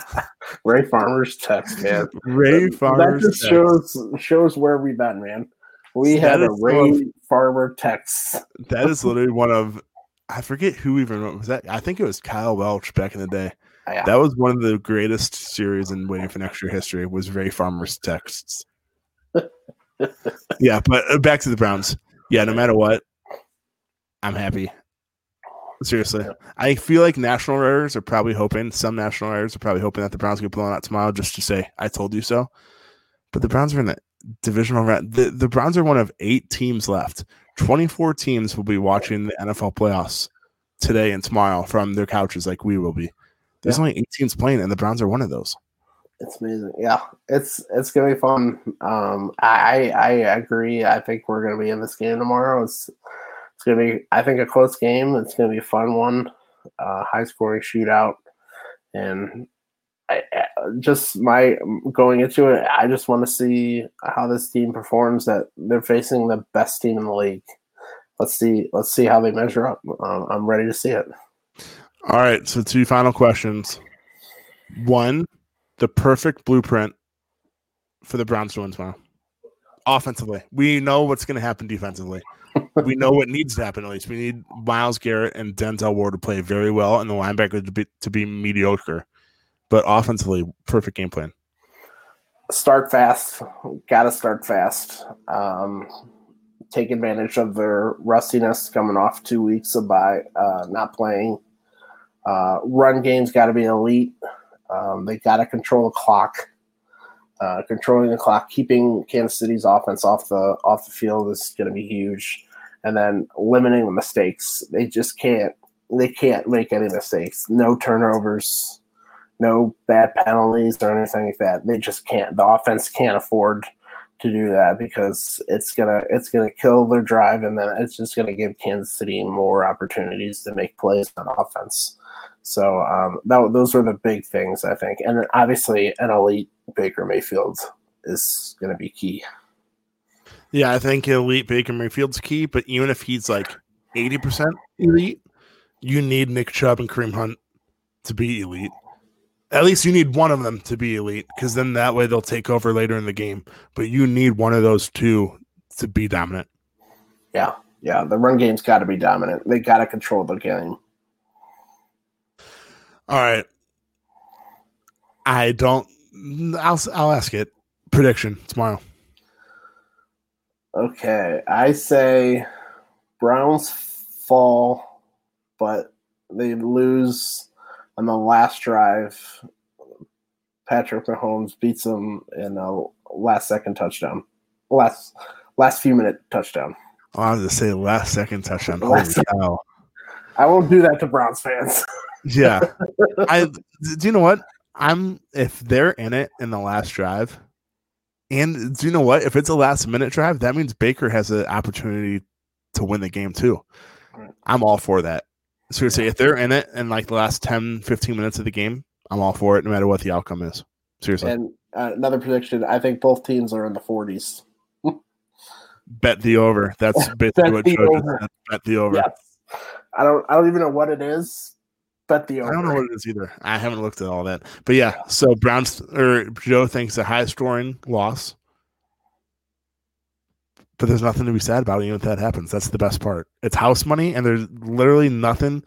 [0.64, 3.50] ray farmer's text man Ray that Farmer's just text.
[3.50, 5.48] shows shows where we've been man
[5.94, 8.36] we That had a ray so- farmer text
[8.68, 9.80] That is literally one of
[10.28, 11.68] I forget who even was that.
[11.68, 13.52] I think it was Kyle Welch back in the day.
[13.86, 14.04] Yeah.
[14.06, 17.04] That was one of the greatest series in Waiting for Next Year history.
[17.04, 18.64] Was Ray Farmer's texts.
[20.60, 21.98] yeah, but uh, back to the Browns.
[22.30, 23.02] Yeah, no matter what,
[24.22, 24.70] I'm happy.
[25.84, 26.26] Seriously,
[26.56, 30.12] I feel like national writers are probably hoping some national writers are probably hoping that
[30.12, 32.48] the Browns get blown out tomorrow just to say "I told you so."
[33.32, 33.96] But the Browns are in the
[34.42, 35.12] divisional round.
[35.14, 37.24] The, the Browns are one of eight teams left.
[37.58, 40.28] 24 teams will be watching the NFL playoffs
[40.80, 43.10] today and tomorrow from their couches, like we will be.
[43.62, 43.82] There's Yeah.
[43.84, 45.54] only eight teams playing, and the Browns are one of those.
[46.20, 46.72] It's amazing.
[46.78, 48.60] Yeah, it's it's gonna be fun.
[48.80, 50.84] Um, I I agree.
[50.84, 52.62] I think we're gonna be in this game tomorrow.
[52.62, 52.88] It's
[53.62, 55.14] it's gonna be I think a close game.
[55.14, 56.30] It's gonna be a fun one,
[56.78, 58.14] uh, high scoring shootout,
[58.92, 59.46] and
[60.08, 60.22] I,
[60.80, 61.56] just my
[61.92, 62.66] going into it.
[62.66, 65.26] I just want to see how this team performs.
[65.26, 67.44] That they're facing the best team in the league.
[68.18, 68.68] Let's see.
[68.72, 69.80] Let's see how they measure up.
[70.00, 71.06] Um, I'm ready to see it.
[72.08, 73.78] All right, so two final questions.
[74.84, 75.24] One,
[75.78, 76.94] the perfect blueprint
[78.02, 78.96] for the Browns to win tomorrow.
[79.86, 82.20] Offensively, we know what's going to happen defensively.
[82.74, 84.08] We know what needs to happen at least.
[84.08, 87.72] We need Myles Garrett and Denzel Ward to play very well, and the linebacker to
[87.72, 89.06] be to be mediocre.
[89.68, 91.32] But offensively, perfect game plan.
[92.50, 93.42] start fast.
[93.88, 95.04] Got to start fast.
[95.28, 95.86] Um,
[96.70, 101.38] take advantage of their rustiness coming off two weeks of by uh, not playing.
[102.24, 104.12] Uh, run game's got to be elite.
[104.70, 106.48] Um, they got to control the clock.
[107.42, 111.66] uh, controlling the clock, keeping Kansas City's offense off the off the field is going
[111.66, 112.46] to be huge,
[112.84, 114.62] and then limiting the mistakes.
[114.70, 115.54] They just can't
[115.98, 117.46] they can't make any mistakes.
[117.48, 118.80] No turnovers,
[119.38, 121.66] no bad penalties or anything like that.
[121.66, 122.36] They just can't.
[122.36, 123.66] The offense can't afford
[124.20, 128.16] to do that because it's gonna it's gonna kill their drive, and then it's just
[128.16, 131.98] gonna give Kansas City more opportunities to make plays on offense.
[132.42, 137.04] So um, that, those are the big things I think, and obviously an elite Baker
[137.04, 137.58] Mayfield
[138.04, 139.24] is to be key.
[140.52, 143.50] Yeah, I think elite Baker Mayfield's key, but even if he's like
[143.96, 145.20] eighty percent elite,
[145.80, 147.38] you need Nick Chubb and Kareem Hunt
[148.04, 148.70] to be elite.
[149.50, 152.22] At least you need one of them to be elite, because then that way they'll
[152.22, 153.44] take over later in the game.
[153.74, 155.38] But you need one of those two
[155.78, 156.48] to be dominant.
[157.34, 158.04] Yeah, yeah.
[158.04, 159.42] The run game's got to be dominant.
[159.46, 160.76] They got to control the game.
[163.08, 163.44] All right.
[165.24, 165.86] I don't.
[166.58, 167.52] I'll I'll ask it.
[167.90, 168.80] Prediction tomorrow.
[170.74, 172.46] Okay, I say
[173.20, 173.70] Browns
[174.26, 175.02] fall,
[175.58, 175.92] but
[176.30, 177.48] they lose
[177.98, 179.44] on the last drive.
[180.66, 184.24] Patrick Mahomes beats them in a last second touchdown.
[184.70, 185.14] Last
[185.58, 186.74] last few minute touchdown.
[187.14, 188.80] Oh, I was to say last second touchdown.
[188.80, 189.58] Last Holy
[190.38, 191.84] I won't do that to Browns fans.
[192.24, 192.60] yeah.
[193.28, 194.40] I do you know what?
[194.74, 197.38] I'm if they're in it in the last drive,
[198.32, 199.22] and do you know what?
[199.22, 202.24] If it's a last minute drive, that means Baker has an opportunity
[202.74, 203.62] to win the game too.
[204.46, 205.24] I'm all for that.
[205.70, 208.84] Seriously, if they're in it in like the last 10, 15 minutes of the game,
[209.10, 210.64] I'm all for it no matter what the outcome is.
[211.02, 211.30] Seriously.
[211.30, 214.42] And uh, another prediction, I think both teams are in the 40s.
[215.86, 216.74] bet the over.
[216.78, 218.28] That's basically bet what the over.
[218.50, 218.96] Bet the over.
[218.96, 219.60] Yes.
[219.96, 221.54] I don't I don't even know what it is.
[222.08, 222.50] Bet the over.
[222.50, 223.32] I don't know what it is either.
[223.42, 224.42] I haven't looked at all that.
[224.64, 228.34] But yeah, so Browns or Joe thinks a high scoring loss.
[230.78, 232.50] But there's nothing to be sad about even if that happens.
[232.50, 233.28] That's the best part.
[233.42, 235.62] It's house money and there's literally nothing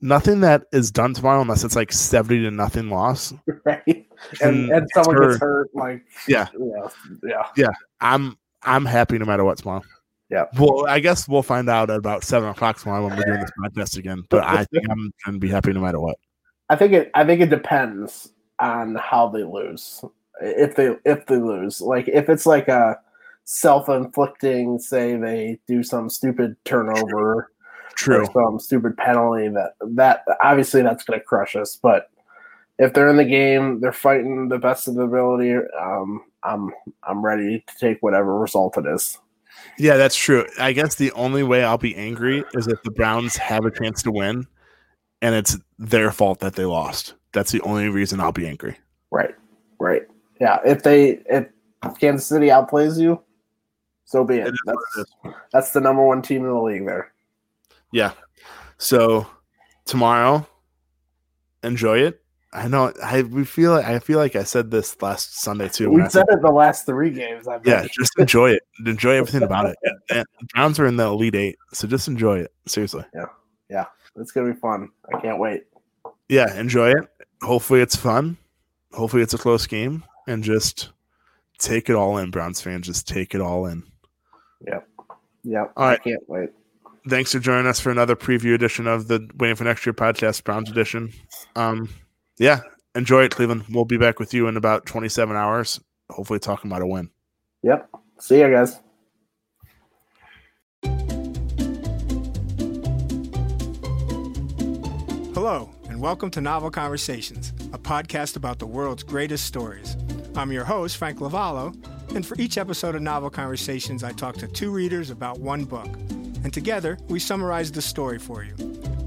[0.00, 3.32] nothing that is done tomorrow unless it's like 70 to nothing loss.
[3.64, 4.06] right?
[4.42, 6.48] And, and someone her- gets hurt, like Yeah.
[6.58, 6.88] yeah,
[7.24, 7.42] yeah.
[7.56, 7.68] Yeah.
[8.00, 9.82] I'm I'm happy no matter what tomorrow.
[10.30, 10.44] Yeah.
[10.58, 13.50] Well, I guess we'll find out at about seven o'clock tomorrow when we're doing this
[13.62, 14.24] podcast again.
[14.28, 16.16] But I think I'm gonna be happy no matter what.
[16.68, 17.10] I think it.
[17.14, 20.04] I think it depends on how they lose.
[20.40, 22.98] If they if they lose, like if it's like a
[23.44, 27.50] self-inflicting, say they do some stupid turnover
[27.94, 28.26] True.
[28.26, 31.78] or some stupid penalty, that that obviously that's going to crush us.
[31.82, 32.10] But
[32.78, 35.54] if they're in the game, they're fighting the best of the ability.
[35.80, 36.70] Um, I'm
[37.02, 39.18] I'm ready to take whatever result it is.
[39.76, 40.46] Yeah, that's true.
[40.58, 44.02] I guess the only way I'll be angry is if the Browns have a chance
[44.02, 44.46] to win
[45.22, 47.14] and it's their fault that they lost.
[47.32, 48.78] That's the only reason I'll be angry.
[49.10, 49.34] Right,
[49.78, 50.02] right.
[50.40, 51.48] Yeah, if they if
[51.98, 53.20] Kansas City outplays you,
[54.04, 54.46] so be it.
[54.46, 57.12] It is what it That's that's the number one team in the league there.
[57.92, 58.12] Yeah.
[58.78, 59.26] So
[59.84, 60.46] tomorrow,
[61.62, 62.22] enjoy it.
[62.52, 65.90] I know I we feel I feel like I said this last Sunday too.
[65.90, 67.46] We said it the last three games.
[67.46, 68.62] I yeah, just enjoy it.
[68.86, 69.76] Enjoy everything about it.
[70.10, 70.24] And-
[70.54, 72.52] Browns are in the Elite Eight, so just enjoy it.
[72.66, 73.04] Seriously.
[73.14, 73.26] Yeah,
[73.68, 73.84] yeah,
[74.16, 74.88] it's gonna be fun.
[75.14, 75.64] I can't wait.
[76.30, 77.04] Yeah, enjoy it.
[77.42, 78.38] Hopefully it's fun.
[78.94, 80.90] Hopefully it's a close game, and just
[81.58, 82.86] take it all in, Browns fans.
[82.86, 83.82] Just take it all in.
[85.44, 86.02] Yep, All I right.
[86.02, 86.50] can't wait.
[87.08, 90.44] Thanks for joining us for another preview edition of the Waiting for Next Year podcast,
[90.44, 91.12] Browns edition.
[91.56, 91.88] Um,
[92.38, 92.60] yeah,
[92.94, 93.64] enjoy it, Cleveland.
[93.70, 95.80] We'll be back with you in about 27 hours.
[96.10, 97.10] Hopefully, talking about a win.
[97.62, 97.90] Yep.
[98.20, 98.80] See you guys.
[105.34, 109.96] Hello, and welcome to Novel Conversations, a podcast about the world's greatest stories.
[110.34, 111.74] I'm your host, Frank Lavallo,
[112.14, 115.88] and for each episode of Novel Conversations, I talk to two readers about one book.
[116.44, 118.77] And together, we summarize the story for you.